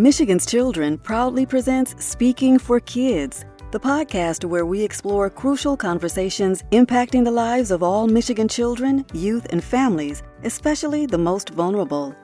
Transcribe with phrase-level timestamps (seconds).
[0.00, 7.22] Michigan's Children proudly presents Speaking for Kids, the podcast where we explore crucial conversations impacting
[7.22, 12.16] the lives of all Michigan children, youth, and families, especially the most vulnerable.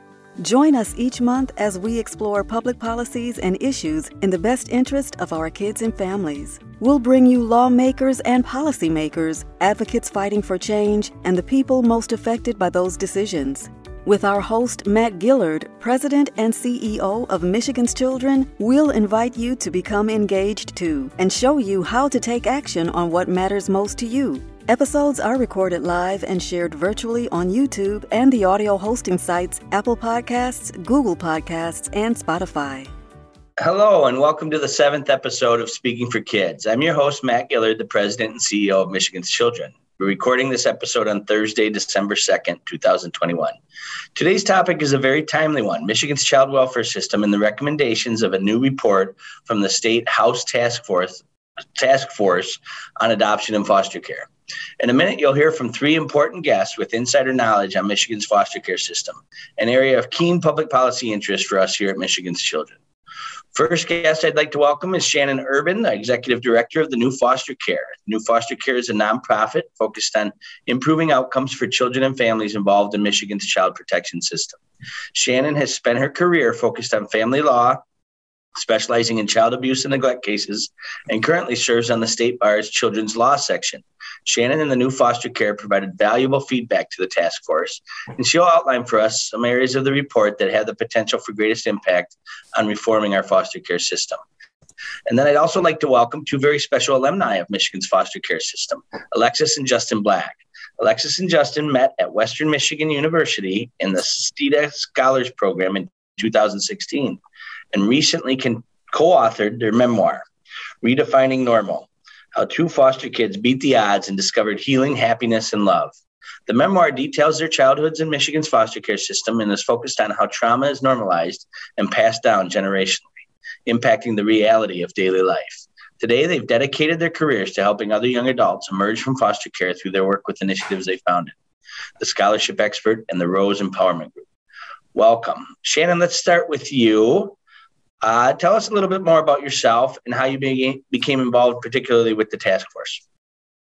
[0.43, 5.17] Join us each month as we explore public policies and issues in the best interest
[5.19, 6.61] of our kids and families.
[6.79, 12.59] We'll bring you lawmakers and policymakers, advocates fighting for change, and the people most affected
[12.59, 13.71] by those decisions.
[14.05, 19.71] With our host, Matt Gillard, President and CEO of Michigan's Children, we'll invite you to
[19.71, 24.07] become engaged too and show you how to take action on what matters most to
[24.07, 24.43] you.
[24.69, 29.97] Episodes are recorded live and shared virtually on YouTube and the audio hosting sites Apple
[29.97, 32.85] Podcasts, Google Podcasts, and Spotify.
[33.61, 36.67] Hello, and welcome to the seventh episode of Speaking for Kids.
[36.67, 39.73] I'm your host, Matt Gillard, the President and CEO of Michigan's Children.
[40.01, 43.53] We're recording this episode on Thursday, December 2nd, 2021.
[44.17, 48.33] Today's topic is a very timely one Michigan's child welfare system and the recommendations of
[48.33, 51.23] a new report from the State House Task Force,
[51.77, 52.59] Task Force
[53.01, 54.29] on Adoption and Foster Care.
[54.81, 58.61] In a minute, you'll hear from three important guests with insider knowledge on Michigan's foster
[58.61, 59.17] care system,
[59.59, 62.79] an area of keen public policy interest for us here at Michigan's Children.
[63.55, 67.11] First guest I'd like to welcome is Shannon Urban, the Executive Director of the New
[67.11, 67.87] Foster Care.
[68.07, 70.31] New Foster Care is a nonprofit focused on
[70.67, 74.61] improving outcomes for children and families involved in Michigan's child protection system.
[75.15, 77.77] Shannon has spent her career focused on family law,
[78.57, 80.71] specializing in child abuse and neglect cases,
[81.09, 83.83] and currently serves on the State Bar's Children's Law section.
[84.25, 88.45] Shannon and the new foster care provided valuable feedback to the task force, and she'll
[88.45, 92.17] outline for us some areas of the report that have the potential for greatest impact
[92.57, 94.19] on reforming our foster care system.
[95.09, 98.41] And then I'd also like to welcome two very special alumni of Michigan's foster care
[98.41, 98.83] system,
[99.15, 100.35] Alexis and Justin Black.
[100.81, 107.19] Alexis and Justin met at Western Michigan University in the Seita Scholars Program in 2016
[107.77, 108.63] and recently co
[109.05, 110.23] authored their memoir,
[110.83, 111.91] Redefining Normal
[112.31, 115.91] How Two Foster Kids Beat the Odds and Discovered Healing, Happiness, and Love.
[116.47, 120.27] The memoir details their childhoods in Michigan's foster care system and is focused on how
[120.27, 123.25] trauma is normalized and passed down generationally,
[123.69, 125.67] impacting the reality of daily life.
[125.99, 129.91] Today, they've dedicated their careers to helping other young adults emerge from foster care through
[129.91, 131.35] their work with initiatives they founded,
[132.01, 134.29] the Scholarship Expert and the Rose Empowerment Group.
[134.95, 135.47] Welcome.
[135.61, 137.36] Shannon, let's start with you.
[138.03, 141.61] Uh, tell us a little bit more about yourself and how you be- became involved,
[141.63, 143.07] particularly with the task force.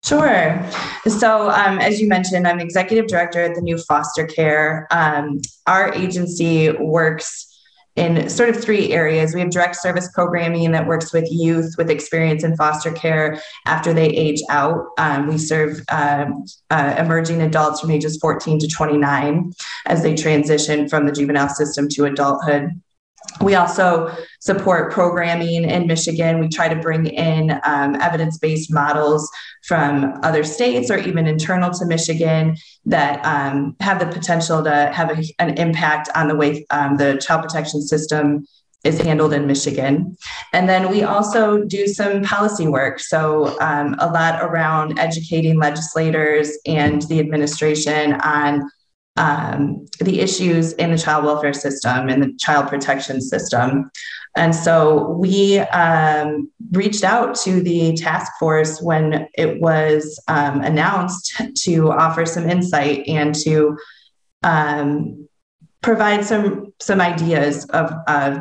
[0.06, 0.63] Sure.
[1.07, 4.88] So, um, as you mentioned, I'm executive director at the new foster care.
[4.91, 7.51] Um, our agency works
[7.95, 9.34] in sort of three areas.
[9.34, 13.94] We have direct service programming that works with youth with experience in foster care after
[13.94, 14.90] they age out.
[14.97, 16.25] Um, we serve uh,
[16.69, 19.53] uh, emerging adults from ages 14 to 29
[19.85, 22.69] as they transition from the juvenile system to adulthood.
[23.41, 26.40] We also support programming in Michigan.
[26.40, 29.30] We try to bring in um, evidence based models
[29.63, 32.56] from other states or even internal to Michigan
[32.86, 37.18] that um, have the potential to have a, an impact on the way um, the
[37.18, 38.46] child protection system
[38.86, 40.16] is handled in Michigan.
[40.53, 43.00] And then we also do some policy work.
[43.00, 48.69] So, um, a lot around educating legislators and the administration on
[49.18, 53.90] um, the issues in the child welfare system and the child protection system.
[54.36, 61.42] And so we um, reached out to the task force when it was um, announced
[61.64, 63.78] to offer some insight and to
[64.44, 65.28] um,
[65.81, 67.92] provide some some ideas of,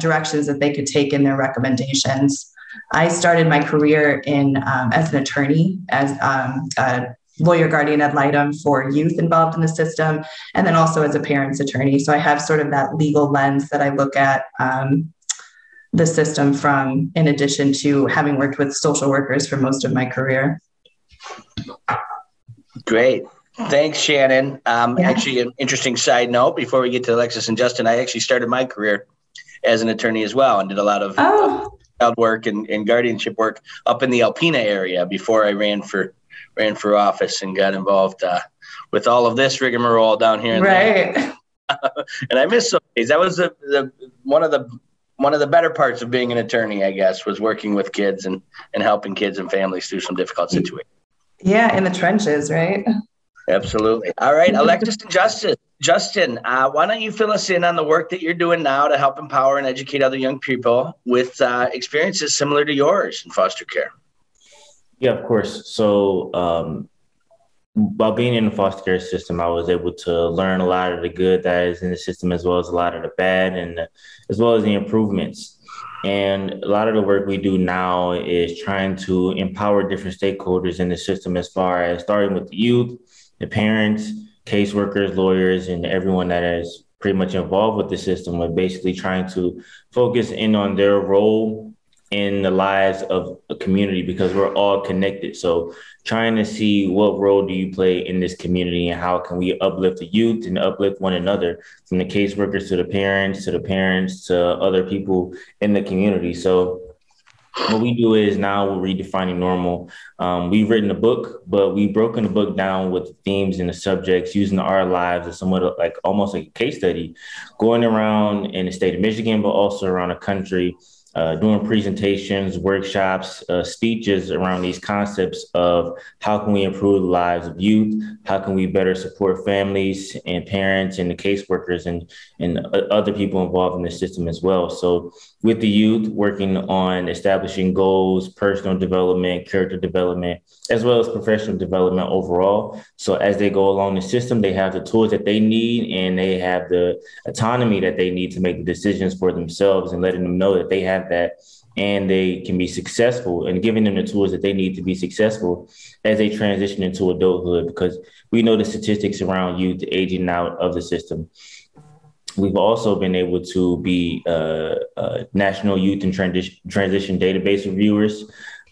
[0.01, 2.51] directions that they could take in their recommendations.
[2.93, 8.15] I started my career in um, as an attorney, as um, a lawyer guardian ad
[8.15, 10.25] litem for youth involved in the system,
[10.55, 11.99] and then also as a parent's attorney.
[11.99, 15.13] So I have sort of that legal lens that I look at um,
[15.93, 20.05] the system from, in addition to having worked with social workers for most of my
[20.05, 20.61] career.
[22.85, 23.25] Great.
[23.57, 24.61] Thanks, Shannon.
[24.67, 25.09] Um, yeah.
[25.09, 28.49] Actually, an interesting side note before we get to Alexis and Justin, I actually started
[28.49, 29.07] my career
[29.63, 31.79] as an attorney as well and did a lot of oh.
[32.01, 36.15] child work and, and guardianship work up in the Alpena area before I ran for
[36.57, 38.41] ran for office and got involved uh,
[38.91, 40.63] with all of this rigmarole down here.
[40.63, 41.35] right.
[42.31, 43.09] and I miss those days.
[43.09, 43.91] That was the, the
[44.23, 44.69] one of the
[45.17, 48.27] one of the better parts of being an attorney, I guess, was working with kids
[48.27, 48.43] and
[48.75, 50.91] and helping kids and families through some difficult situations.
[51.41, 52.87] Yeah, in the trenches, right?
[53.49, 54.11] Absolutely.
[54.19, 55.55] All right, Alexis and Justin.
[55.83, 58.89] Justin, uh, why don't you fill us in on the work that you're doing now
[58.89, 63.31] to help empower and educate other young people with uh, experiences similar to yours in
[63.31, 63.93] foster care?
[64.99, 65.69] Yeah, of course.
[65.71, 66.89] So, um,
[67.75, 71.03] while being in the foster care system, I was able to learn a lot of
[71.03, 73.57] the good that is in the system, as well as a lot of the bad,
[73.57, 73.81] and
[74.31, 75.59] as well as the improvements.
[76.05, 80.79] And a lot of the work we do now is trying to empower different stakeholders
[80.79, 82.97] in the system as far as starting with the youth,
[83.41, 84.13] the parents,
[84.47, 88.39] caseworkers, lawyers, and everyone that is pretty much involved with the system.
[88.39, 89.61] We're basically trying to
[89.93, 91.74] focus in on their role
[92.11, 95.37] in the lives of a community because we're all connected.
[95.37, 95.75] So
[96.05, 99.59] trying to see what role do you play in this community and how can we
[99.59, 103.61] uplift the youth and uplift one another from the caseworkers to the parents to the
[103.61, 106.35] parents to other people in the community.
[106.35, 106.81] So
[107.69, 109.91] what we do is now we're redefining normal.
[110.19, 113.69] Um, we've written a book, but we've broken the book down with the themes and
[113.69, 117.15] the subjects using our lives as somewhat like almost like a case study,
[117.59, 120.77] going around in the state of Michigan, but also around the country
[121.15, 127.09] uh, doing presentations, workshops, uh, speeches around these concepts of how can we improve the
[127.09, 132.11] lives of youth, how can we better support families and parents and the caseworkers and
[132.41, 132.59] and
[132.91, 134.69] other people involved in the system as well.
[134.71, 135.13] So
[135.43, 140.41] with the youth, working on establishing goals, personal development, character development,
[140.71, 142.81] as well as professional development overall.
[142.97, 146.19] So as they go along the system, they have the tools that they need and
[146.19, 150.23] they have the autonomy that they need to make the decisions for themselves and letting
[150.23, 151.39] them know that they have that
[151.77, 154.95] and they can be successful and giving them the tools that they need to be
[154.95, 155.69] successful
[156.05, 157.99] as they transition into adulthood because
[158.31, 161.29] we know the statistics around youth aging out of the system.
[162.37, 168.25] We've also been able to be uh, uh, national youth and transition, transition database reviewers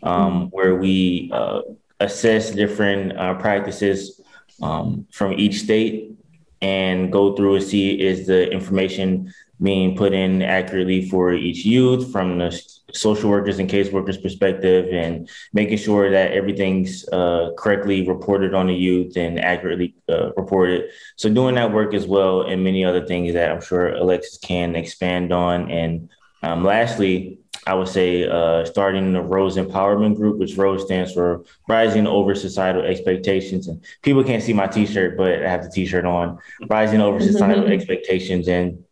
[0.03, 1.63] um, where we uh,
[2.01, 4.21] assess different uh, practices
[4.63, 6.13] um, from each state
[6.61, 12.11] and go through and see is the information being put in accurately for each youth
[12.11, 12.51] from the
[12.95, 18.75] social workers and caseworkers perspective and making sure that everything's uh, correctly reported on the
[18.75, 23.33] youth and accurately uh, reported so doing that work as well and many other things
[23.33, 26.11] that i'm sure alexis can expand on and
[26.43, 31.45] um, lastly I would say uh, starting the Rose Empowerment Group, which Rose stands for
[31.69, 33.69] Rising Over Societal Expectations.
[33.69, 36.39] And people can't see my T-shirt, but I have the T-shirt on.
[36.69, 38.83] Rising Over Societal Expectations, and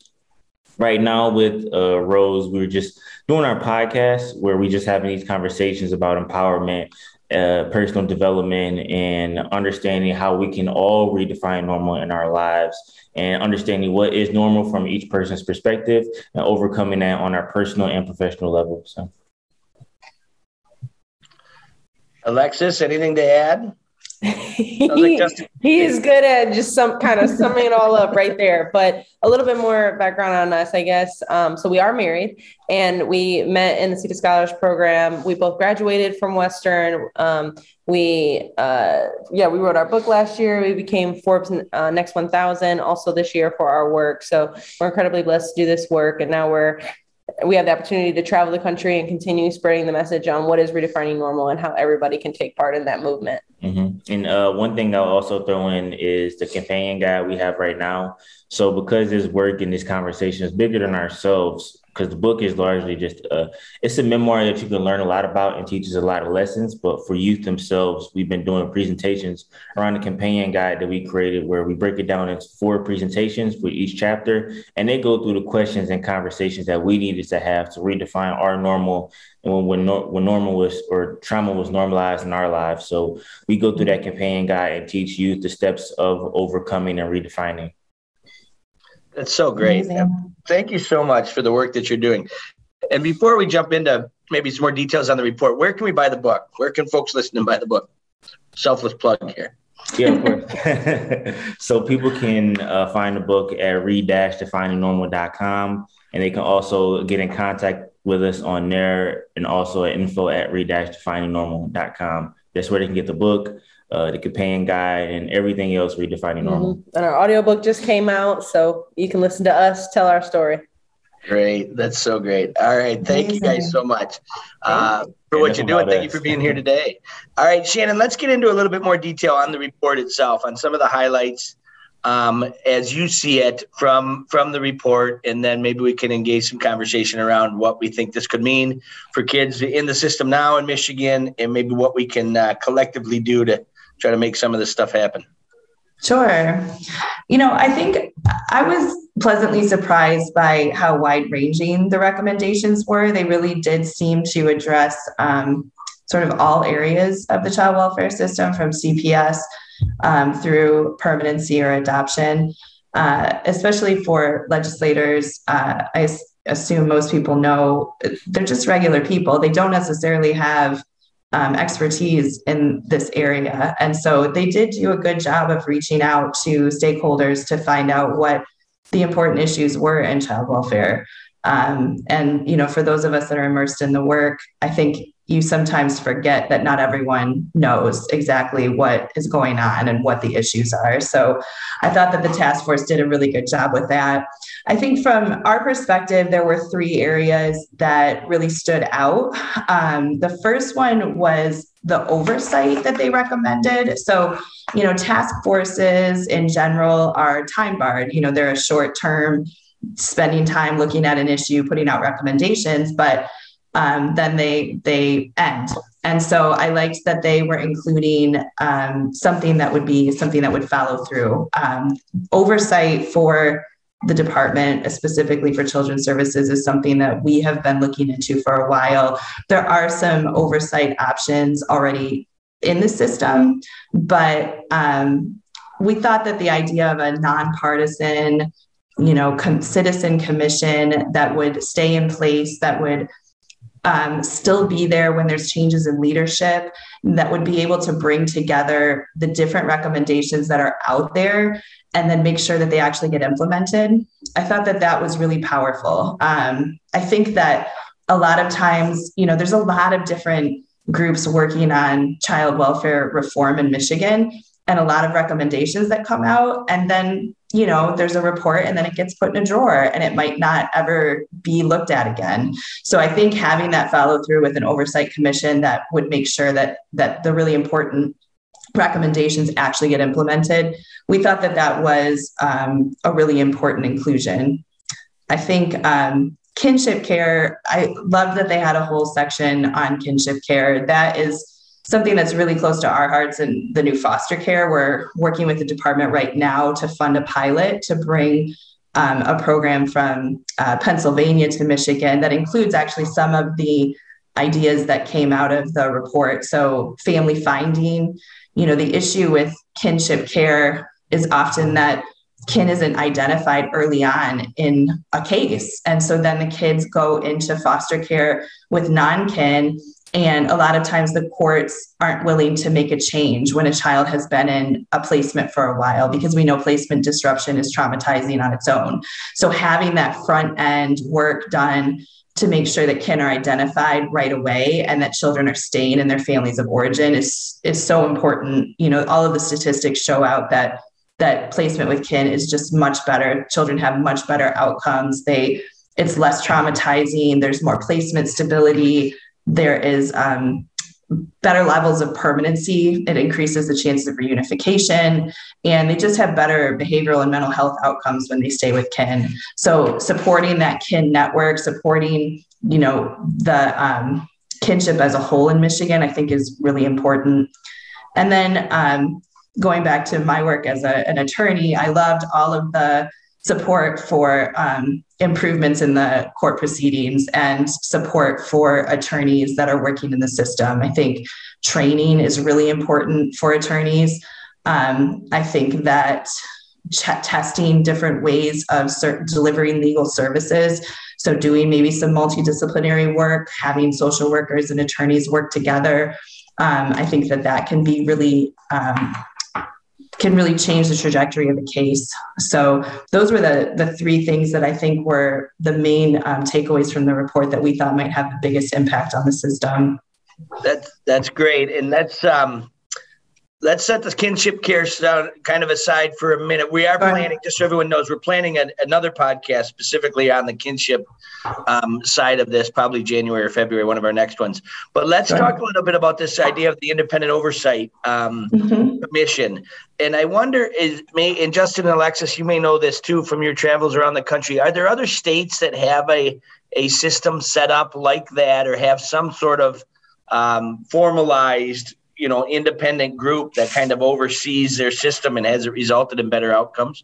[0.81, 2.99] right now with uh, Rose, we are just
[3.29, 6.89] doing our podcast where we just having these conversations about empowerment,
[7.31, 12.77] uh, personal development, and understanding how we can all redefine normal in our lives
[13.15, 16.05] and understanding what is normal from each person's perspective
[16.35, 18.83] and overcoming that on our personal and professional level.
[18.87, 19.13] So.
[22.25, 23.73] Alexis, anything to add?
[24.23, 25.21] He,
[25.63, 28.71] he is good at just some kind of summing it all up right there.
[28.73, 31.23] But a little bit more background on us, I guess.
[31.29, 35.23] Um, so we are married and we met in the Seita Scholars Program.
[35.25, 37.09] We both graduated from Western.
[37.17, 37.55] Um,
[37.87, 40.61] we, uh, yeah, we wrote our book last year.
[40.63, 44.23] We became Forbes uh, Next 1000 also this year for our work.
[44.23, 46.21] So we're incredibly blessed to do this work.
[46.21, 46.81] And now we're
[47.45, 50.59] we have the opportunity to travel the country and continue spreading the message on what
[50.59, 53.43] is redefining normal and how everybody can take part in that movement.
[53.63, 54.13] Mm-hmm.
[54.13, 57.77] And uh, one thing I'll also throw in is the companion guide we have right
[57.77, 58.17] now.
[58.49, 62.57] So because this work and this conversation is bigger than ourselves, because the book is
[62.57, 63.49] largely just uh,
[63.83, 66.33] it's a memoir that you can learn a lot about and teaches a lot of
[66.33, 66.75] lessons.
[66.75, 69.47] But for youth themselves, we've been doing presentations
[69.77, 73.57] around the companion guide that we created, where we break it down into four presentations
[73.57, 77.41] for each chapter, and they go through the questions and conversations that we needed to
[77.41, 79.13] have to redefine our normal
[79.45, 82.87] and when when, when normal was or trauma was normalized in our lives.
[82.87, 87.11] So we go through that companion guide and teach youth the steps of overcoming and
[87.11, 87.73] redefining.
[89.15, 89.87] That's so great.
[89.87, 90.35] Amazing.
[90.47, 92.29] Thank you so much for the work that you're doing.
[92.91, 95.93] And before we jump into maybe some more details on the report, where can we
[95.93, 96.49] buy the book?
[96.57, 97.91] Where can folks listen and buy the book?
[98.55, 99.57] Selfless plug here.
[99.97, 100.53] Yeah, of course.
[101.59, 107.33] so people can uh, find the book at redefiningnormal.com and they can also get in
[107.33, 112.35] contact with us on there and also at info at redefiningnormal.com.
[112.55, 113.61] That's where they can get the book
[113.93, 116.77] uh, the companion guide, and everything else redefining normal.
[116.77, 116.97] Mm-hmm.
[116.97, 120.61] And our audiobook just came out, so you can listen to us tell our story.
[121.29, 121.77] Great.
[121.77, 122.57] That's so great.
[122.59, 123.05] All right.
[123.05, 123.35] Thank Amazing.
[123.35, 124.21] you guys so much
[124.63, 125.87] uh, for what you're doing.
[125.87, 126.99] Thank you for being here today.
[127.37, 130.43] All right, Shannon, let's get into a little bit more detail on the report itself,
[130.47, 131.57] on some of the highlights
[132.05, 136.49] um, as you see it from from the report, and then maybe we can engage
[136.49, 138.81] some conversation around what we think this could mean
[139.13, 143.21] for kids in the system now in Michigan, and maybe what we can uh, collectively
[143.21, 143.65] do to
[144.01, 145.25] try to make some of this stuff happen?
[146.03, 146.67] Sure.
[147.29, 148.13] You know, I think
[148.51, 153.13] I was pleasantly surprised by how wide ranging the recommendations were.
[153.13, 155.71] They really did seem to address um,
[156.07, 159.39] sort of all areas of the child welfare system from CPS
[160.03, 162.55] um, through permanency or adoption.
[162.95, 166.09] Uh, especially for legislators, uh, I
[166.47, 167.95] assume most people know,
[168.27, 169.39] they're just regular people.
[169.39, 170.83] They don't necessarily have
[171.33, 173.75] um, expertise in this area.
[173.79, 177.91] And so they did do a good job of reaching out to stakeholders to find
[177.91, 178.45] out what
[178.91, 181.07] the important issues were in child welfare.
[181.45, 184.69] Um, and you know, for those of us that are immersed in the work, I
[184.69, 184.99] think
[185.31, 190.35] you sometimes forget that not everyone knows exactly what is going on and what the
[190.35, 191.01] issues are.
[191.01, 191.41] So
[191.83, 194.27] I thought that the task force did a really good job with that.
[194.67, 199.33] I think from our perspective, there were three areas that really stood out.
[199.69, 203.99] Um, the first one was the oversight that they recommended.
[204.01, 204.37] So,
[204.75, 209.45] you know, task forces in general are time barred, you know, they're a short term
[209.95, 213.31] spending time looking at an issue, putting out recommendations, but
[213.75, 215.69] um, then they they end.
[216.03, 220.53] And so I liked that they were including um, something that would be something that
[220.53, 221.49] would follow through.
[221.63, 221.97] Um,
[222.33, 223.65] oversight for
[224.07, 228.55] the department, specifically for children's services, is something that we have been looking into for
[228.55, 229.21] a while.
[229.49, 232.27] There are some oversight options already
[232.63, 233.61] in the system,
[233.93, 235.41] but um,
[235.81, 238.53] we thought that the idea of a nonpartisan,
[238.99, 243.07] you know, com- citizen commission that would stay in place, that would
[243.85, 248.27] um, still be there when there's changes in leadership that would be able to bring
[248.27, 251.63] together the different recommendations that are out there
[251.95, 254.07] and then make sure that they actually get implemented.
[254.37, 256.17] I thought that that was really powerful.
[256.21, 257.73] Um, I think that
[258.09, 262.59] a lot of times, you know, there's a lot of different groups working on child
[262.59, 264.33] welfare reform in Michigan
[264.71, 266.65] and a lot of recommendations that come out.
[266.71, 269.83] And then, you know, there's a report and then it gets put in a drawer
[269.93, 272.55] and it might not ever be looked at again.
[272.85, 276.53] So I think having that follow through with an oversight commission that would make sure
[276.53, 278.17] that that the really important
[278.77, 280.77] recommendations actually get implemented,
[281.09, 284.65] we thought that that was um, a really important inclusion.
[285.29, 290.39] I think um, kinship care, I love that they had a whole section on kinship
[290.47, 290.87] care.
[290.87, 291.60] That is
[291.91, 294.71] something that's really close to our hearts and the new foster care.
[294.71, 298.55] We're working with the department right now to fund a pilot to bring
[298.95, 303.97] um, a program from uh, Pennsylvania to Michigan that includes actually some of the
[304.37, 306.45] ideas that came out of the report.
[306.45, 308.19] So, family finding,
[308.55, 312.05] you know, the issue with kinship care is often that
[312.47, 315.81] kin isn't identified early on in a case.
[315.87, 319.79] And so then the kids go into foster care with non kin
[320.13, 323.73] and a lot of times the courts aren't willing to make a change when a
[323.73, 327.75] child has been in a placement for a while because we know placement disruption is
[327.75, 329.03] traumatizing on its own.
[329.35, 332.05] So having that front end work done
[332.37, 336.09] to make sure that kin are identified right away and that children are staying in
[336.09, 338.75] their families of origin is is so important.
[338.79, 340.81] You know, all of the statistics show out that
[341.19, 343.47] that placement with kin is just much better.
[343.51, 345.25] Children have much better outcomes.
[345.25, 345.63] They
[345.97, 347.41] it's less traumatizing.
[347.41, 349.15] There's more placement stability
[349.55, 350.69] there is um,
[351.43, 353.05] better levels of permanency.
[353.09, 355.33] It increases the chances of reunification,
[355.65, 359.29] and they just have better behavioral and mental health outcomes when they stay with kin.
[359.57, 364.29] So supporting that kin network, supporting you know the um,
[364.63, 367.51] kinship as a whole in Michigan, I think is really important.
[368.17, 369.23] And then um,
[369.59, 373.11] going back to my work as a, an attorney, I loved all of the
[373.43, 380.13] support for um, improvements in the court proceedings and support for attorneys that are working
[380.13, 380.81] in the system.
[380.81, 381.27] I think
[381.63, 384.25] training is really important for attorneys.
[384.65, 386.29] Um, I think that
[386.91, 390.85] ch- testing different ways of ser- delivering legal services.
[391.19, 396.17] So, doing maybe some multidisciplinary work, having social workers and attorneys work together.
[396.59, 399.15] Um, I think that that can be really um,
[400.21, 402.13] can really change the trajectory of a case.
[402.39, 406.93] So those were the the three things that I think were the main um, takeaways
[406.93, 409.99] from the report that we thought might have the biggest impact on the system.
[410.63, 412.71] That's that's great, and that's um,
[413.63, 414.87] let's set the kinship care
[415.43, 416.73] kind of aside for a minute.
[416.73, 421.07] We are planning, just so everyone knows, we're planning another podcast specifically on the kinship
[421.67, 424.63] um, side of this, probably January or February, one of our next ones.
[424.95, 429.05] But let's talk a little bit about this idea of the independent oversight um, mm-hmm.
[429.05, 429.65] commission.
[429.99, 433.43] And I wonder, is may and Justin and Alexis, you may know this too from
[433.43, 434.59] your travels around the country.
[434.59, 436.41] Are there other states that have a
[436.75, 439.85] a system set up like that, or have some sort of
[440.29, 446.21] um, formalized you know independent group that kind of oversees their system and has resulted
[446.21, 447.03] in better outcomes?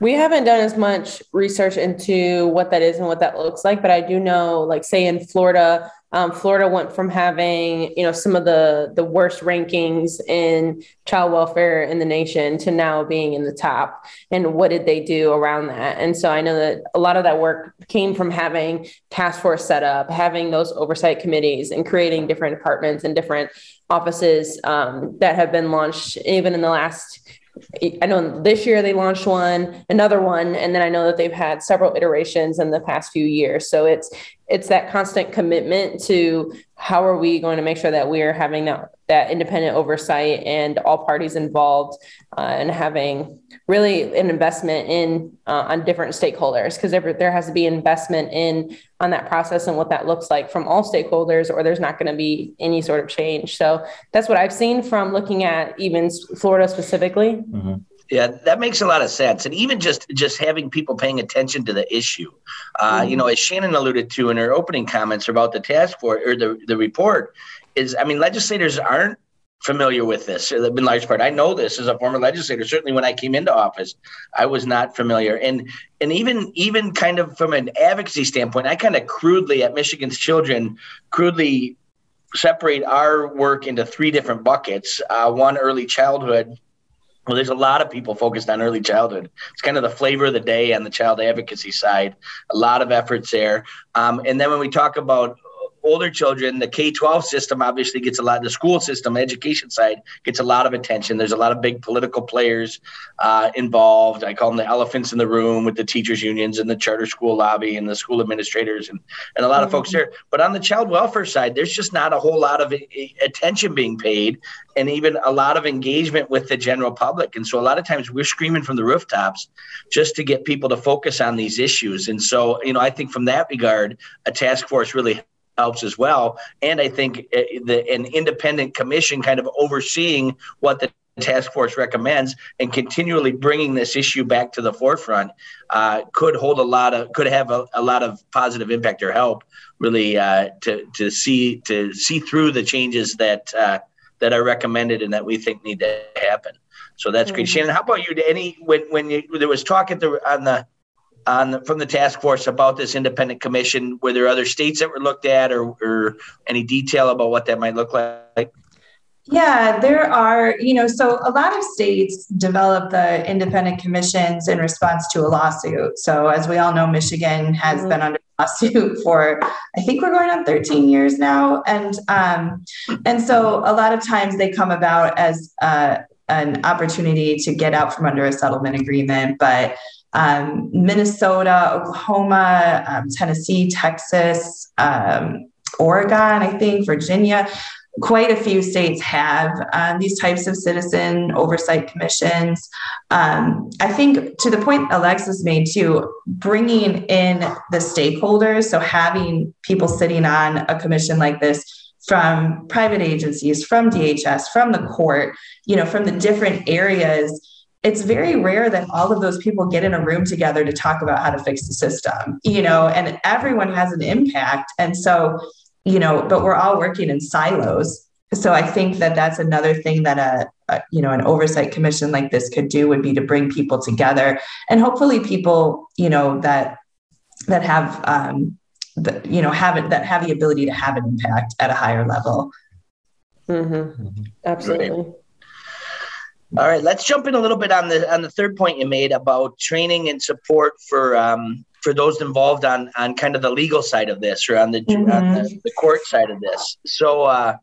[0.00, 3.82] We haven't done as much research into what that is and what that looks like,
[3.82, 8.10] but I do know, like, say in Florida, um, Florida went from having, you know,
[8.12, 13.34] some of the the worst rankings in child welfare in the nation to now being
[13.34, 14.04] in the top.
[14.30, 15.98] And what did they do around that?
[15.98, 19.64] And so I know that a lot of that work came from having task force
[19.64, 23.50] set up, having those oversight committees, and creating different departments and different
[23.88, 27.20] offices um, that have been launched even in the last
[28.02, 31.32] I know this year they launched one, another one, and then I know that they've
[31.32, 33.68] had several iterations in the past few years.
[33.68, 34.10] So it's
[34.48, 38.32] it's that constant commitment to how are we going to make sure that we are
[38.32, 42.02] having that, that independent oversight and all parties involved
[42.38, 46.76] uh, and having really an investment in uh, on different stakeholders?
[46.76, 50.50] Because there, has to be investment in on that process and what that looks like
[50.50, 53.56] from all stakeholders or there's not going to be any sort of change.
[53.56, 57.34] So that's what i've seen from looking at even florida specifically.
[57.34, 57.74] Mm-hmm.
[58.10, 61.64] Yeah, that makes a lot of sense, and even just just having people paying attention
[61.66, 62.30] to the issue.
[62.78, 63.10] Uh, mm-hmm.
[63.10, 66.34] You know, as Shannon alluded to in her opening comments about the task force or
[66.34, 67.34] the the report,
[67.76, 69.16] is I mean, legislators aren't
[69.62, 71.20] familiar with this in large part.
[71.20, 72.64] I know this as a former legislator.
[72.64, 73.94] Certainly, when I came into office,
[74.36, 75.68] I was not familiar, and
[76.00, 80.18] and even even kind of from an advocacy standpoint, I kind of crudely at Michigan's
[80.18, 80.78] Children
[81.10, 81.76] crudely
[82.34, 85.00] separate our work into three different buckets.
[85.10, 86.58] Uh, one, early childhood
[87.30, 89.30] well, there's a lot of people focused on early childhood.
[89.52, 92.16] It's kind of the flavor of the day on the child advocacy side.
[92.50, 93.66] A lot of efforts there.
[93.94, 95.38] Um, and then when we talk about
[95.82, 100.02] older children, the K 12 system obviously gets a lot, the school system, education side
[100.24, 101.16] gets a lot of attention.
[101.16, 102.80] There's a lot of big political players
[103.18, 104.24] uh, involved.
[104.24, 107.06] I call them the elephants in the room with the teachers' unions and the charter
[107.06, 109.00] school lobby and the school administrators and,
[109.36, 109.64] and a lot mm-hmm.
[109.64, 110.12] of folks there.
[110.30, 112.74] But on the child welfare side, there's just not a whole lot of
[113.22, 114.38] attention being paid
[114.76, 117.36] and even a lot of engagement with the general public.
[117.36, 119.48] And so a lot of times we're screaming from the rooftops
[119.90, 122.08] just to get people to focus on these issues.
[122.08, 125.22] And so, you know, I think from that regard, a task force really
[125.62, 126.24] helps as well.
[126.68, 130.88] And I think uh, the, an independent commission kind of overseeing what the
[131.20, 135.30] task force recommends and continually bringing this issue back to the forefront
[135.78, 139.12] uh, could hold a lot of could have a, a lot of positive impact or
[139.12, 139.44] help
[139.78, 143.78] really uh, to to see to see through the changes that uh,
[144.20, 145.92] that are recommended and that we think need to
[146.30, 146.52] happen.
[146.96, 147.36] So that's mm-hmm.
[147.36, 147.74] great, Shannon.
[147.76, 148.10] How about you?
[148.26, 150.66] Any when when you, there was talk at the on the
[151.26, 153.98] on the, from the task force about this independent commission?
[154.02, 157.58] Were there other states that were looked at, or, or any detail about what that
[157.58, 158.52] might look like?
[159.26, 164.58] Yeah, there are, you know, so a lot of states develop the independent commissions in
[164.58, 165.98] response to a lawsuit.
[165.98, 167.88] So, as we all know, Michigan has mm-hmm.
[167.90, 169.40] been under lawsuit for
[169.76, 172.64] I think we're going on 13 years now, and um,
[173.04, 177.74] and so a lot of times they come about as uh, an opportunity to get
[177.74, 179.76] out from under a settlement agreement, but
[180.12, 187.48] um, Minnesota, Oklahoma, um, Tennessee, Texas, um, Oregon, I think, Virginia.
[188.02, 192.68] Quite a few states have um, these types of citizen oversight commissions.
[193.10, 199.52] Um, I think to the point Alexis made too, bringing in the stakeholders, so having
[199.62, 201.64] people sitting on a commission like this
[202.06, 207.46] from private agencies, from DHS, from the court, you know, from the different areas
[207.82, 211.00] it's very rare that all of those people get in a room together to talk
[211.00, 214.70] about how to fix the system, you know, and everyone has an impact.
[214.78, 215.38] And so,
[215.84, 218.06] you know, but we're all working in silos.
[218.34, 222.12] So I think that that's another thing that a, a you know, an oversight commission
[222.12, 224.38] like this could do would be to bring people together
[224.68, 226.76] and hopefully people, you know, that,
[227.46, 228.58] that have, um,
[228.96, 231.74] that, you know, have it, that have the ability to have an impact at a
[231.74, 232.50] higher level.
[233.48, 234.22] Mm-hmm.
[234.44, 234.90] Absolutely.
[234.90, 235.14] Right.
[236.56, 238.86] All right, let's jump in a little bit on the on the third point you
[238.86, 243.50] made about training and support for um, for those involved on on kind of the
[243.50, 245.10] legal side of this or on the mm-hmm.
[245.10, 246.76] on the, the, court side of this.
[246.86, 247.56] So, uh,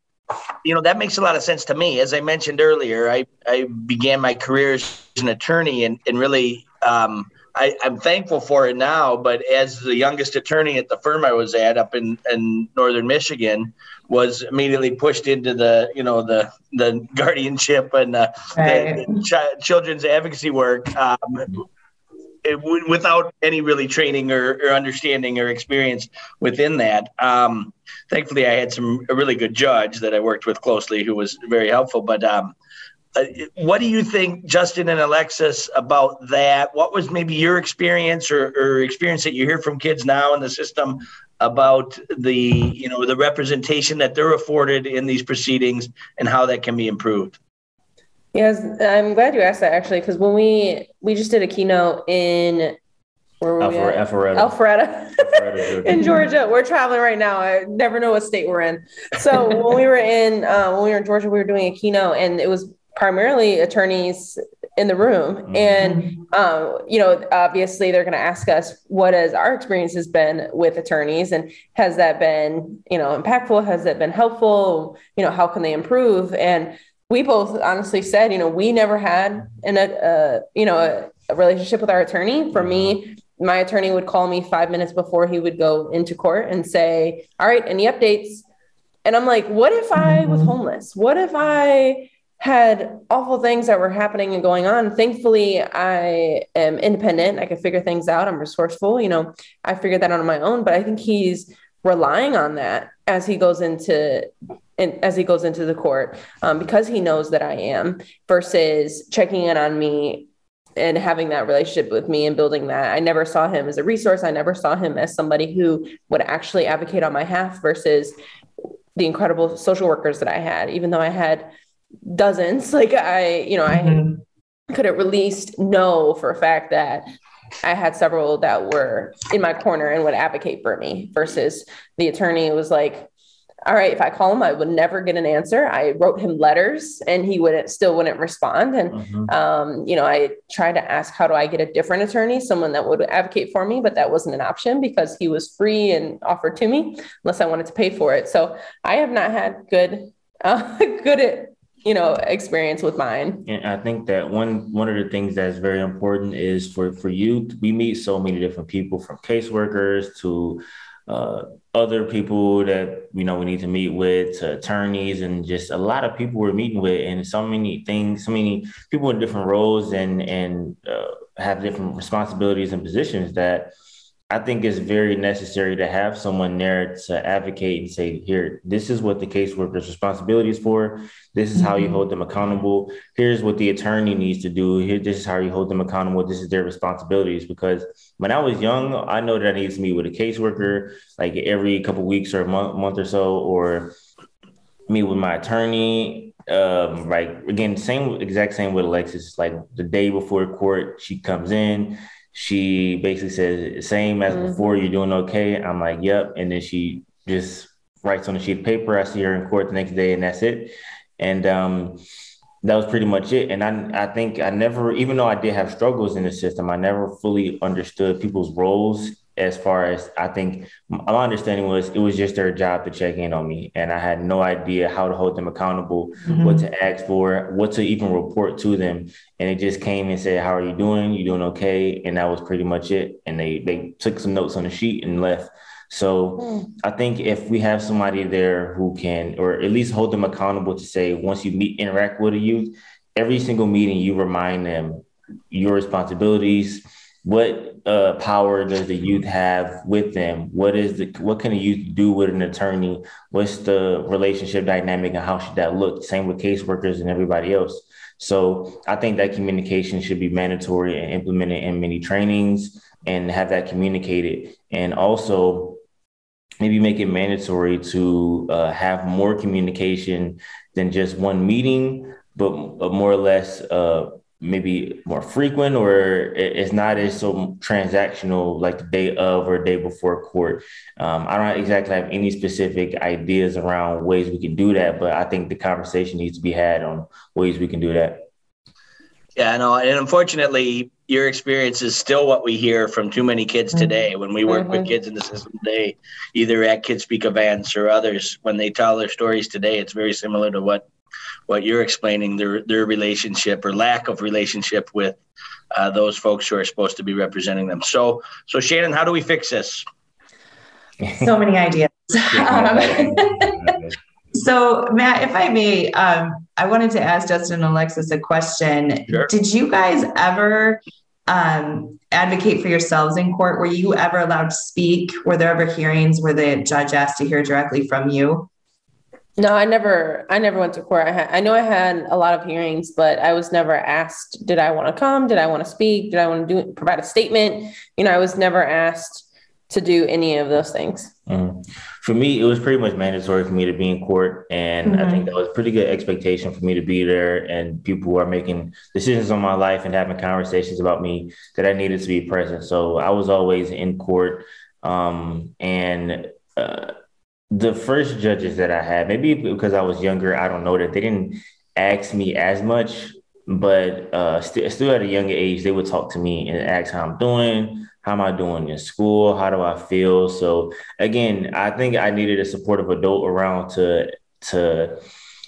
[0.63, 1.99] you know, that makes a lot of sense to me.
[1.99, 6.65] As I mentioned earlier, I I began my career as an attorney and and really.
[6.85, 11.25] Um, I, am thankful for it now, but as the youngest attorney at the firm
[11.25, 13.73] I was at up in, in northern Michigan,
[14.09, 19.05] was immediately pushed into the you know the the guardianship and uh, right.
[19.07, 21.67] the ch- children's advocacy work um,
[22.43, 26.07] it, without any really training or, or, understanding or experience
[26.39, 27.11] within that.
[27.19, 27.73] Um,
[28.09, 31.37] thankfully, I had some a really good judge that I worked with closely who was
[31.49, 32.01] very helpful.
[32.01, 32.55] But um,
[33.17, 33.23] uh,
[33.55, 36.69] what do you think, Justin and Alexis, about that?
[36.73, 40.41] What was maybe your experience or, or experience that you hear from kids now in
[40.41, 40.99] the system
[41.39, 46.63] about the you know the representation that they're afforded in these proceedings and how that
[46.63, 47.37] can be improved
[48.33, 52.03] yes i'm glad you asked that actually because when we we just did a keynote
[52.07, 52.75] in
[53.39, 53.97] where were we Alpharetta.
[53.97, 54.37] Alpharetta.
[54.37, 56.47] Alpharetta, Alpharetta in Georgia.
[56.49, 57.37] We're traveling right now.
[57.37, 58.83] I never know what state we're in.
[59.19, 61.77] So when we were in uh, when we were in Georgia, we were doing a
[61.77, 64.37] keynote, and it was primarily attorneys
[64.77, 65.35] in the room.
[65.35, 65.55] Mm-hmm.
[65.55, 70.07] And um, you know, obviously, they're going to ask us what has our experience has
[70.07, 73.65] been with attorneys, and has that been you know impactful?
[73.65, 74.97] Has that been helpful?
[75.15, 76.33] You know, how can they improve?
[76.33, 76.77] And
[77.09, 81.35] we both honestly said, you know, we never had an, a, you know, a, a
[81.35, 82.51] relationship with our attorney.
[82.51, 86.49] For me, my attorney would call me five minutes before he would go into court
[86.49, 88.41] and say, All right, any updates?
[89.05, 90.95] And I'm like, What if I was homeless?
[90.95, 94.95] What if I had awful things that were happening and going on?
[94.95, 97.39] Thankfully, I am independent.
[97.39, 98.27] I can figure things out.
[98.27, 99.01] I'm resourceful.
[99.01, 102.55] You know, I figured that out on my own, but I think he's relying on
[102.55, 104.29] that as he goes into
[104.77, 109.07] and as he goes into the court um, because he knows that I am versus
[109.09, 110.27] checking in on me
[110.75, 112.93] and having that relationship with me and building that.
[112.93, 114.23] I never saw him as a resource.
[114.23, 118.13] I never saw him as somebody who would actually advocate on my behalf versus
[118.95, 121.51] the incredible social workers that I had, even though I had
[122.15, 124.21] dozens, like I, you know, mm-hmm.
[124.69, 127.03] I could at least know for a fact that
[127.63, 131.65] I had several that were in my corner and would advocate for me versus
[131.97, 133.09] the attorney was like,
[133.65, 135.67] all right, if I call him, I would never get an answer.
[135.67, 138.75] I wrote him letters and he wouldn't still wouldn't respond.
[138.75, 139.29] And mm-hmm.
[139.29, 142.71] um, you know, I tried to ask how do I get a different attorney, someone
[142.73, 146.19] that would advocate for me, but that wasn't an option because he was free and
[146.23, 148.27] offered to me unless I wanted to pay for it.
[148.27, 151.47] So I have not had good uh, good
[151.87, 153.45] you know experience with mine.
[153.47, 157.09] And i think that one one of the things that's very important is for for
[157.09, 160.61] you we meet so many different people from caseworkers to
[161.07, 165.71] uh, other people that you know we need to meet with, to attorneys, and just
[165.71, 169.19] a lot of people we're meeting with, and so many things, so many people in
[169.19, 173.71] different roles and and uh, have different responsibilities and positions that
[174.29, 178.89] I think it's very necessary to have someone there to advocate and say, here, this
[178.89, 181.01] is what the caseworker's responsibility is for.
[181.33, 181.67] This is mm-hmm.
[181.67, 181.93] how you mm-hmm.
[181.93, 182.91] hold them accountable.
[183.15, 184.79] Here's what the attorney needs to do.
[184.79, 186.27] Here, this is how you hold them accountable.
[186.27, 187.45] This is their responsibilities.
[187.45, 187.85] Because
[188.17, 191.37] when I was young, I know that I needed to meet with a caseworker like
[191.37, 193.93] every couple weeks or a month, month or so, or
[194.89, 196.33] meet with my attorney.
[196.49, 199.37] Um, like again, same exact same with Alexis.
[199.37, 201.97] Like the day before court, she comes in
[202.39, 204.45] she basically says, same as mm-hmm.
[204.45, 205.59] before, you're doing okay.
[205.59, 206.33] I'm like, yep.
[206.37, 207.67] And then she just
[208.03, 208.99] writes on a sheet of paper.
[208.99, 210.69] I see her in court the next day, and that's it.
[211.17, 211.97] And um,
[212.61, 213.49] that was pretty much it.
[213.49, 216.69] And I, I think I never, even though I did have struggles in the system,
[216.69, 221.99] I never fully understood people's roles as far as I think my understanding was it
[221.99, 223.71] was just their job to check in on me.
[223.75, 226.43] And I had no idea how to hold them accountable, mm-hmm.
[226.43, 229.07] what to ask for, what to even report to them.
[229.39, 231.13] And it just came and said, How are you doing?
[231.13, 232.01] You doing okay?
[232.03, 233.21] And that was pretty much it.
[233.25, 235.49] And they they took some notes on the sheet and left.
[235.89, 236.73] So mm.
[236.83, 240.75] I think if we have somebody there who can, or at least hold them accountable
[240.75, 242.75] to say, once you meet, interact with a youth,
[243.15, 245.03] every single meeting, you remind them
[245.49, 246.85] your responsibilities,
[247.27, 250.47] what uh, power does the youth have with them?
[250.53, 253.03] What is the what can a youth do with an attorney?
[253.31, 256.05] What's the relationship dynamic and how should that look?
[256.05, 257.81] Same with caseworkers and everybody else.
[258.17, 263.49] So I think that communication should be mandatory and implemented in many trainings and have
[263.49, 264.55] that communicated.
[264.71, 265.75] And also
[266.61, 270.39] maybe make it mandatory to uh, have more communication
[270.75, 276.97] than just one meeting, but more or less uh, maybe more frequent or it's not
[276.97, 280.63] as so transactional like the day of or day before court.
[280.99, 285.13] Um, I don't exactly have any specific ideas around ways we can do that, but
[285.13, 288.29] I think the conversation needs to be had on ways we can do that.
[289.35, 293.71] Yeah, no, and unfortunately, your experience is still what we hear from too many kids
[293.71, 293.81] mm-hmm.
[293.81, 294.15] today.
[294.15, 294.71] When we work mm-hmm.
[294.71, 295.95] with kids in the system today,
[296.33, 300.13] either at Kids Speak events or others, when they tell their stories today, it's very
[300.13, 300.89] similar to what
[301.47, 305.15] what you're explaining their their relationship or lack of relationship with
[305.75, 307.81] uh, those folks who are supposed to be representing them.
[307.81, 309.83] So, so Shannon, how do we fix this?
[311.19, 311.89] So many ideas.
[312.49, 312.79] um,
[314.33, 319.05] so, Matt, if I may, um, I wanted to ask Justin and Alexis a question.
[319.09, 319.27] Sure.
[319.27, 320.81] Did you guys ever
[321.27, 323.59] um, advocate for yourselves in court?
[323.59, 325.11] Were you ever allowed to speak?
[325.25, 328.49] Were there ever hearings where the judge asked to hear directly from you?
[329.39, 330.25] No, I never.
[330.29, 331.07] I never went to court.
[331.07, 331.29] I had.
[331.31, 334.45] I know I had a lot of hearings, but I was never asked.
[334.45, 335.27] Did I want to come?
[335.27, 336.11] Did I want to speak?
[336.11, 337.73] Did I want to do provide a statement?
[337.97, 339.27] You know, I was never asked
[339.69, 341.13] to do any of those things?
[341.27, 341.65] Mm.
[342.01, 344.47] For me, it was pretty much mandatory for me to be in court.
[344.49, 345.05] And mm-hmm.
[345.05, 347.43] I think that was pretty good expectation for me to be there.
[347.45, 351.65] And people who are making decisions on my life and having conversations about me that
[351.65, 352.63] I needed to be present.
[352.63, 354.45] So I was always in court.
[354.83, 356.93] Um, and uh,
[357.49, 360.93] the first judges that I had, maybe because I was younger, I don't know that
[360.93, 361.35] they didn't
[361.75, 363.07] ask me as much,
[363.47, 366.91] but uh, st- still at a younger age, they would talk to me and ask
[366.91, 370.27] how I'm doing, how am I doing in school, how do I feel.
[370.29, 375.01] So again, I think I needed a supportive adult around to to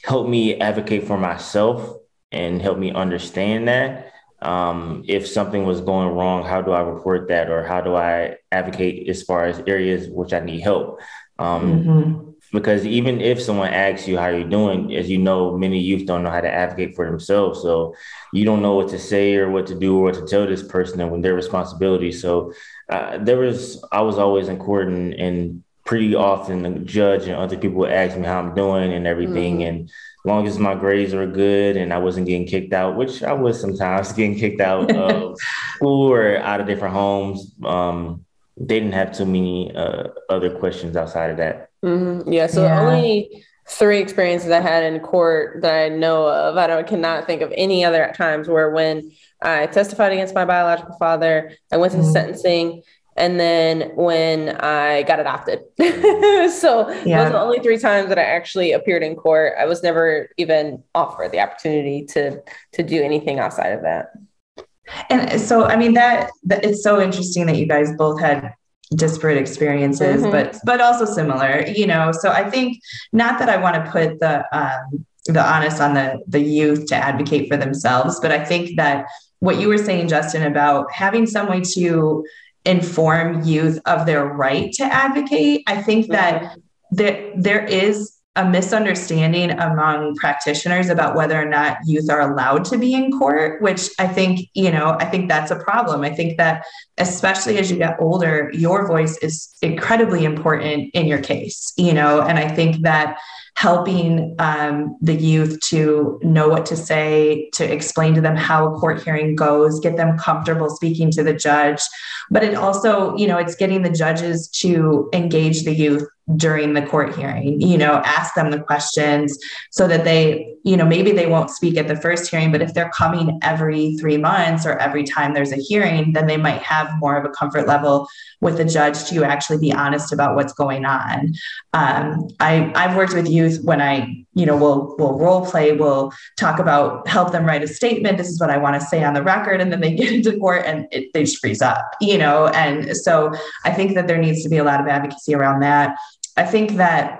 [0.03, 1.97] help me advocate for myself
[2.31, 4.11] and help me understand that.
[4.41, 8.37] Um, if something was going wrong, how do I report that, or how do I
[8.51, 11.01] advocate as far as areas which I need help?
[11.39, 12.29] Um, mm-hmm.
[12.51, 16.23] Because even if someone asks you how you're doing, as you know, many youth don't
[16.23, 17.61] know how to advocate for themselves.
[17.61, 17.95] So
[18.33, 20.63] you don't know what to say or what to do or what to tell this
[20.63, 22.11] person and when their responsibility.
[22.11, 22.53] So
[22.89, 27.35] uh, there was, I was always in court and, and pretty often the judge and
[27.35, 29.59] other people would ask me how I'm doing and everything.
[29.59, 29.67] Mm-hmm.
[29.67, 33.23] And as long as my grades were good and I wasn't getting kicked out, which
[33.23, 35.35] I was sometimes getting kicked out of
[35.75, 38.25] school or out of different homes, um,
[38.65, 41.69] didn't have too many uh, other questions outside of that.
[41.83, 42.31] Mm-hmm.
[42.31, 42.47] Yeah.
[42.47, 42.81] So yeah.
[42.81, 46.57] only three experiences I had in court that I know of.
[46.57, 50.95] I don't cannot think of any other times where when I testified against my biological
[50.97, 52.11] father, I went to mm-hmm.
[52.11, 52.83] sentencing,
[53.15, 55.59] and then when I got adopted.
[55.79, 57.23] so yeah.
[57.23, 59.53] those are the only three times that I actually appeared in court.
[59.59, 62.41] I was never even offered the opportunity to
[62.73, 64.11] to do anything outside of that.
[65.09, 68.53] And so, I mean, that, that it's so interesting that you guys both had
[68.95, 70.31] disparate experiences, mm-hmm.
[70.31, 71.63] but but also similar.
[71.67, 72.79] You know, so I think
[73.13, 76.95] not that I want to put the um, the onus on the the youth to
[76.95, 79.05] advocate for themselves, but I think that
[79.39, 82.25] what you were saying, Justin, about having some way to
[82.65, 86.59] inform youth of their right to advocate, I think that mm-hmm.
[86.91, 92.77] there there is a misunderstanding among practitioners about whether or not youth are allowed to
[92.77, 96.01] be in court which i think you know i think that's a problem.
[96.01, 96.65] I think that
[96.97, 102.21] especially as you get older your voice is incredibly important in your case you know
[102.21, 103.17] and i think that
[103.59, 108.79] helping um, the youth to know what to say, to explain to them how a
[108.79, 111.81] court hearing goes, get them comfortable speaking to the judge.
[112.31, 116.81] But it also, you know, it's getting the judges to engage the youth during the
[116.83, 119.37] court hearing, you know, ask them the questions
[119.71, 122.73] so that they, you know, maybe they won't speak at the first hearing, but if
[122.73, 126.89] they're coming every three months or every time there's a hearing, then they might have
[126.99, 128.07] more of a comfort level
[128.41, 131.33] with the judge to actually be honest about what's going on.
[131.73, 136.13] Um, I, I've worked with youth when I, you know, will will role play, will
[136.37, 138.17] talk about help them write a statement.
[138.17, 140.37] This is what I want to say on the record, and then they get into
[140.37, 142.47] court and it, they just freeze up, you know.
[142.47, 143.33] And so
[143.65, 145.97] I think that there needs to be a lot of advocacy around that.
[146.37, 147.19] I think that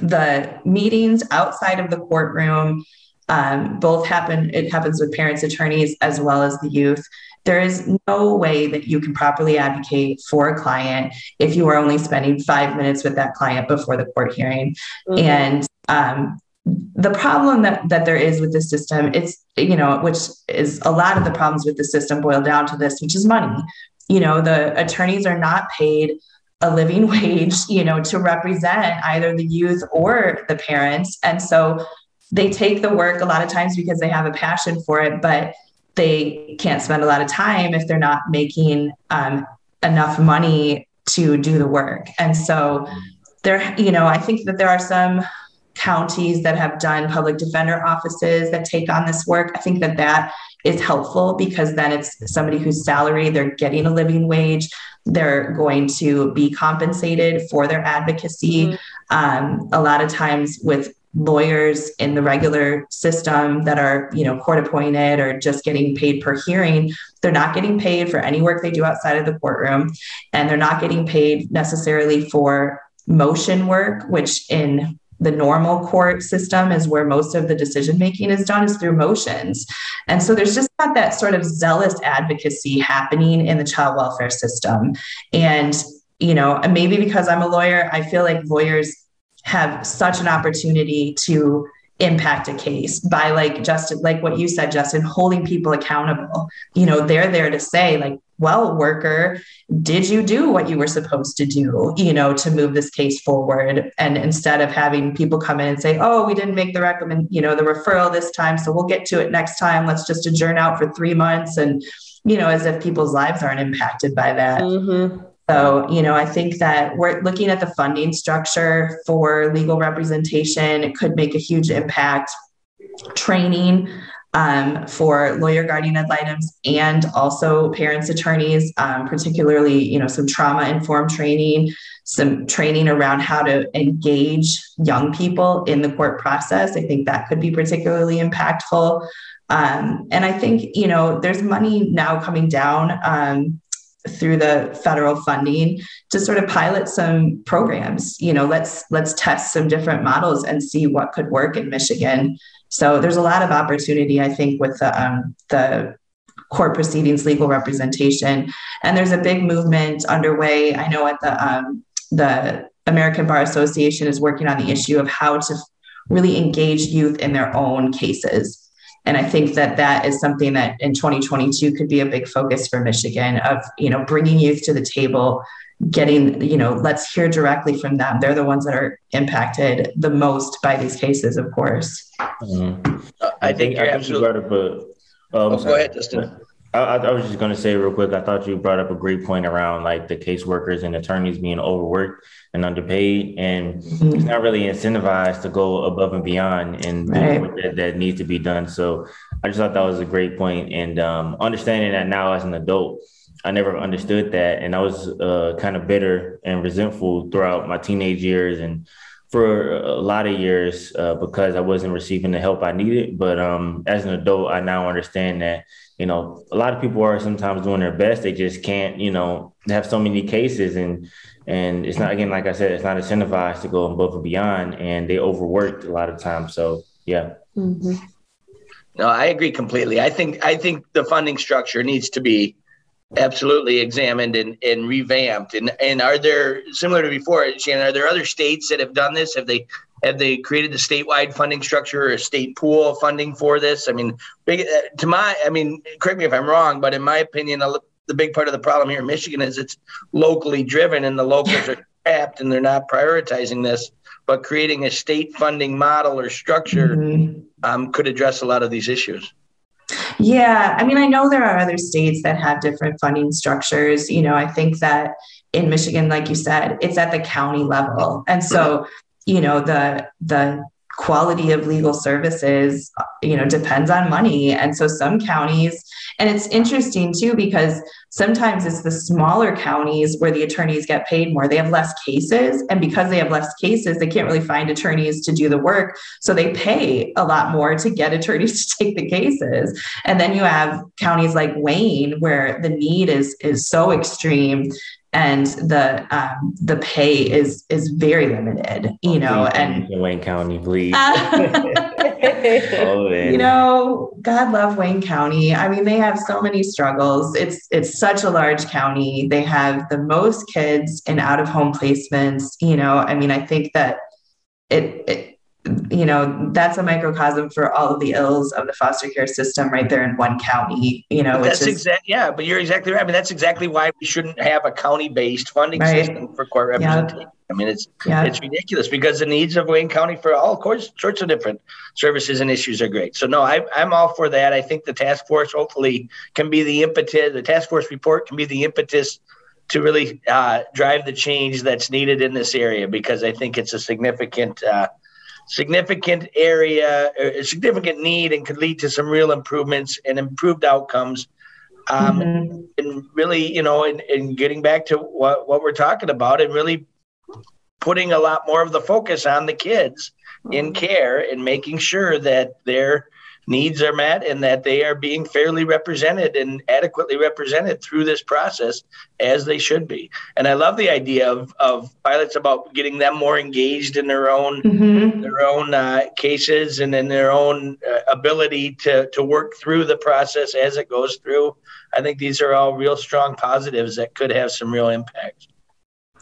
[0.00, 2.84] the meetings outside of the courtroom
[3.28, 7.06] um, both happen it happens with parents attorneys as well as the youth
[7.48, 11.76] there is no way that you can properly advocate for a client if you are
[11.76, 14.76] only spending five minutes with that client before the court hearing.
[15.08, 15.18] Mm-hmm.
[15.18, 20.18] And um, the problem that, that there is with the system, it's, you know, which
[20.48, 23.24] is a lot of the problems with the system boil down to this, which is
[23.24, 23.62] money.
[24.10, 26.18] You know, the attorneys are not paid
[26.60, 31.16] a living wage, you know, to represent either the youth or the parents.
[31.22, 31.82] And so
[32.30, 35.22] they take the work a lot of times because they have a passion for it,
[35.22, 35.54] but
[35.98, 39.44] they can't spend a lot of time if they're not making um,
[39.82, 42.06] enough money to do the work.
[42.18, 42.86] And so
[43.42, 45.22] there, you know, I think that there are some
[45.74, 49.52] counties that have done public defender offices that take on this work.
[49.54, 50.32] I think that that
[50.64, 54.68] is helpful because then it's somebody whose salary, they're getting a living wage,
[55.04, 58.66] they're going to be compensated for their advocacy.
[58.66, 58.76] Mm-hmm.
[59.10, 64.38] Um, a lot of times with lawyers in the regular system that are you know
[64.38, 68.62] court appointed or just getting paid per hearing they're not getting paid for any work
[68.62, 69.92] they do outside of the courtroom.
[70.32, 76.70] And they're not getting paid necessarily for motion work which in the normal court system
[76.70, 79.66] is where most of the decision making is done is through motions.
[80.06, 84.30] And so there's just not that sort of zealous advocacy happening in the child welfare
[84.30, 84.92] system.
[85.32, 85.74] And
[86.20, 88.92] you know maybe because i'm a lawyer i feel like lawyers
[89.44, 91.68] have such an opportunity to
[92.00, 96.48] impact a case by like Justin, like what you said, Justin, holding people accountable.
[96.74, 99.42] You know, they're there to say, like, well, worker,
[99.82, 103.20] did you do what you were supposed to do, you know, to move this case
[103.20, 103.90] forward?
[103.98, 107.26] And instead of having people come in and say, oh, we didn't make the recommend,
[107.30, 109.86] you know, the referral this time, so we'll get to it next time.
[109.86, 111.56] Let's just adjourn out for three months.
[111.56, 111.82] And,
[112.24, 114.60] you know, as if people's lives aren't impacted by that.
[114.62, 115.24] Mm-hmm.
[115.48, 120.84] So, you know, I think that we're looking at the funding structure for legal representation.
[120.84, 122.30] It could make a huge impact.
[123.14, 123.88] Training
[124.34, 130.26] um, for lawyer guardian ad litems and also parents attorneys, um, particularly, you know, some
[130.26, 131.72] trauma informed training,
[132.04, 136.76] some training around how to engage young people in the court process.
[136.76, 139.06] I think that could be particularly impactful.
[139.48, 143.60] Um, and I think, you know, there's money now coming down um,
[144.08, 148.20] through the federal funding to sort of pilot some programs.
[148.20, 152.38] You know let's let's test some different models and see what could work in michigan.
[152.68, 155.96] So there's a lot of opportunity i think with the um, the
[156.50, 158.52] court proceedings legal representation.
[158.82, 160.74] And there's a big movement underway.
[160.74, 165.06] I know at the um, the american bar association is working on the issue of
[165.08, 165.54] how to
[166.08, 168.67] really engage youth in their own cases
[169.08, 172.68] and I think that that is something that in 2022 could be a big focus
[172.68, 175.42] for Michigan of, you know, bringing youth to the table,
[175.90, 178.18] getting, you know, let's hear directly from them.
[178.20, 182.12] They're the ones that are impacted the most by these cases, of course.
[182.20, 182.98] Mm-hmm.
[183.40, 184.72] I think I think you brought up a.
[184.72, 184.84] Um,
[185.32, 186.38] oh, go ahead, Justin.
[186.74, 188.12] I, I, was just going to say real quick.
[188.12, 191.58] I thought you brought up a great point around like the caseworkers and attorneys being
[191.58, 194.14] overworked and underpaid, and mm-hmm.
[194.14, 197.40] it's not really incentivized to go above and beyond and right.
[197.62, 198.68] that, that needs to be done.
[198.68, 199.06] So
[199.42, 202.52] I just thought that was a great point, and um, understanding that now as an
[202.52, 203.00] adult,
[203.44, 207.78] I never understood that, and I was uh, kind of bitter and resentful throughout my
[207.78, 208.86] teenage years and
[209.30, 213.18] for a lot of years uh, because I wasn't receiving the help I needed.
[213.18, 215.64] But um, as an adult, I now understand that
[215.98, 218.22] you know, a lot of people are sometimes doing their best.
[218.22, 221.10] They just can't, you know, have so many cases and
[221.46, 224.74] and it's not again, like I said, it's not incentivized to go above and beyond,
[224.74, 226.54] and they overworked a lot of times.
[226.54, 227.34] So yeah.
[227.56, 227.94] Mm-hmm.
[228.96, 230.00] No, I agree completely.
[230.00, 232.56] I think I think the funding structure needs to be
[233.16, 235.54] absolutely examined and, and revamped.
[235.54, 237.86] And and are there similar to before, Shannon?
[237.86, 239.34] Are there other states that have done this?
[239.34, 239.66] Have they
[240.04, 243.88] have they created the statewide funding structure or a state pool of funding for this?
[243.88, 247.02] I mean, big, uh, to my, I mean, correct me if I'm wrong, but in
[247.02, 247.60] my opinion,
[248.06, 249.76] the big part of the problem here in Michigan is it's
[250.12, 253.90] locally driven and the locals are trapped and they're not prioritizing this.
[254.26, 257.40] But creating a state funding model or structure mm-hmm.
[257.62, 259.32] um, could address a lot of these issues.
[260.20, 264.10] Yeah, I mean, I know there are other states that have different funding structures.
[264.10, 265.12] You know, I think that
[265.52, 268.24] in Michigan, like you said, it's at the county level.
[268.26, 268.86] And so
[269.28, 270.64] you know the the
[270.96, 272.90] quality of legal services
[273.22, 275.84] you know depends on money and so some counties
[276.18, 281.32] and it's interesting too because sometimes it's the smaller counties where the attorneys get paid
[281.32, 284.70] more they have less cases and because they have less cases they can't really find
[284.70, 288.84] attorneys to do the work so they pay a lot more to get attorneys to
[288.84, 293.68] take the cases and then you have counties like wayne where the need is is
[293.68, 294.70] so extreme
[295.12, 299.46] and the um, the pay is is very limited, you know.
[299.46, 300.92] and Wayne County, please.
[300.94, 301.94] oh,
[303.32, 305.54] you know, God love Wayne County.
[305.54, 307.34] I mean, they have so many struggles.
[307.36, 309.28] It's it's such a large county.
[309.28, 312.56] They have the most kids in out of home placements.
[312.60, 313.98] You know, I mean, I think that
[314.70, 315.37] it, it
[315.90, 319.70] you know that's a microcosm for all of the ills of the foster care system
[319.70, 323.04] right there in one county you know that's exactly yeah but you're exactly right i
[323.04, 326.06] mean that's exactly why we shouldn't have a county based funding right.
[326.06, 327.34] system for court representation yep.
[327.50, 328.26] i mean it's yep.
[328.26, 331.60] it's ridiculous because the needs of wayne county for all sorts of different
[331.94, 334.92] services and issues are great so no I, i'm all for that i think the
[334.92, 339.20] task force hopefully can be the impetus the task force report can be the impetus
[339.68, 343.72] to really uh, drive the change that's needed in this area because I think it's
[343.72, 344.88] a significant uh,
[345.48, 351.28] significant area, a significant need, and could lead to some real improvements and improved outcomes.
[351.90, 352.60] Um, mm-hmm.
[352.76, 356.52] And really, you know, in, in getting back to what, what we're talking about, and
[356.52, 356.86] really
[357.80, 360.12] putting a lot more of the focus on the kids
[360.52, 360.72] in mm-hmm.
[360.74, 363.08] care and making sure that they're
[363.48, 368.22] needs are met and that they are being fairly represented and adequately represented through this
[368.22, 368.82] process
[369.18, 370.10] as they should be.
[370.36, 374.30] And I love the idea of, of pilots about getting them more engaged in their
[374.30, 375.22] own mm-hmm.
[375.22, 379.96] their own uh, cases and in their own uh, ability to to work through the
[379.96, 381.56] process as it goes through.
[381.94, 385.48] I think these are all real strong positives that could have some real impact.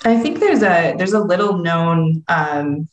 [0.05, 2.89] I think there's a there's a little known um,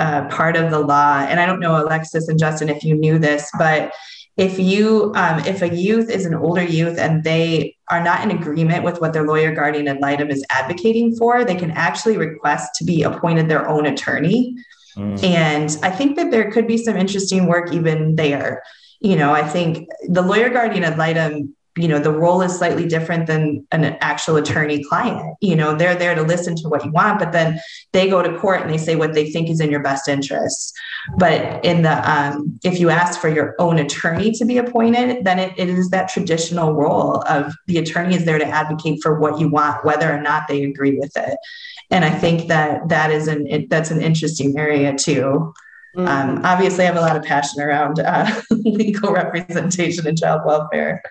[0.00, 1.18] uh, part of the law.
[1.28, 3.92] And I don't know, Alexis and Justin, if you knew this, but
[4.36, 8.30] if you um, if a youth is an older youth and they are not in
[8.30, 12.70] agreement with what their lawyer guardian ad litem is advocating for they can actually request
[12.76, 14.56] to be appointed their own attorney
[14.96, 15.22] mm.
[15.24, 18.62] and i think that there could be some interesting work even there
[19.00, 22.86] you know i think the lawyer guardian ad litem you know the role is slightly
[22.86, 26.90] different than an actual attorney client you know they're there to listen to what you
[26.90, 27.60] want but then
[27.92, 30.72] they go to court and they say what they think is in your best interests
[31.16, 35.38] but in the um, if you ask for your own attorney to be appointed then
[35.38, 39.38] it, it is that traditional role of the attorney is there to advocate for what
[39.38, 41.38] you want whether or not they agree with it
[41.90, 45.54] and i think that that is an it, that's an interesting area too
[45.96, 46.38] um, mm-hmm.
[46.38, 51.02] Um, obviously, I have a lot of passion around uh, legal representation and child welfare.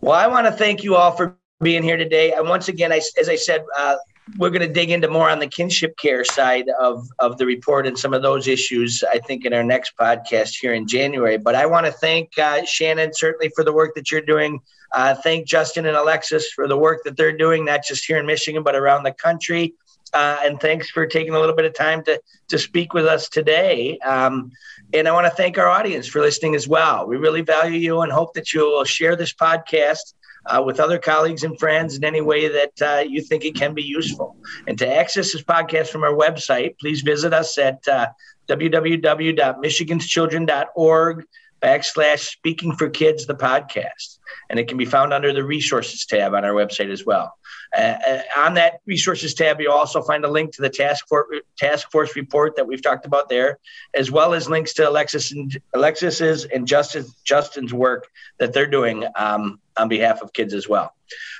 [0.00, 2.32] Well, I want to thank you all for being here today.
[2.32, 3.96] And once again, I, as I said, uh,
[4.38, 7.86] we're going to dig into more on the kinship care side of, of the report
[7.86, 11.36] and some of those issues, I think, in our next podcast here in January.
[11.36, 14.60] But I want to thank uh, Shannon, certainly, for the work that you're doing.
[14.92, 18.26] Uh, thank Justin and Alexis for the work that they're doing, not just here in
[18.26, 19.74] Michigan, but around the country.
[20.12, 23.28] Uh, and thanks for taking a little bit of time to, to speak with us
[23.28, 23.98] today.
[23.98, 24.52] Um,
[24.92, 27.06] and I want to thank our audience for listening as well.
[27.06, 30.14] We really value you and hope that you will share this podcast
[30.46, 33.74] uh, with other colleagues and friends in any way that uh, you think it can
[33.74, 34.36] be useful.
[34.66, 38.08] And to access this podcast from our website, please visit us at uh,
[38.48, 41.24] www.michiganschildren.org
[41.62, 46.34] backslash speaking for kids the podcast and it can be found under the resources tab
[46.34, 47.36] on our website as well
[47.76, 51.90] uh, on that resources tab you'll also find a link to the task force task
[51.90, 53.58] force report that we've talked about there
[53.94, 58.08] as well as links to alexis and alexis's and justin justin's work
[58.38, 60.94] that they're doing um, on behalf of kids as well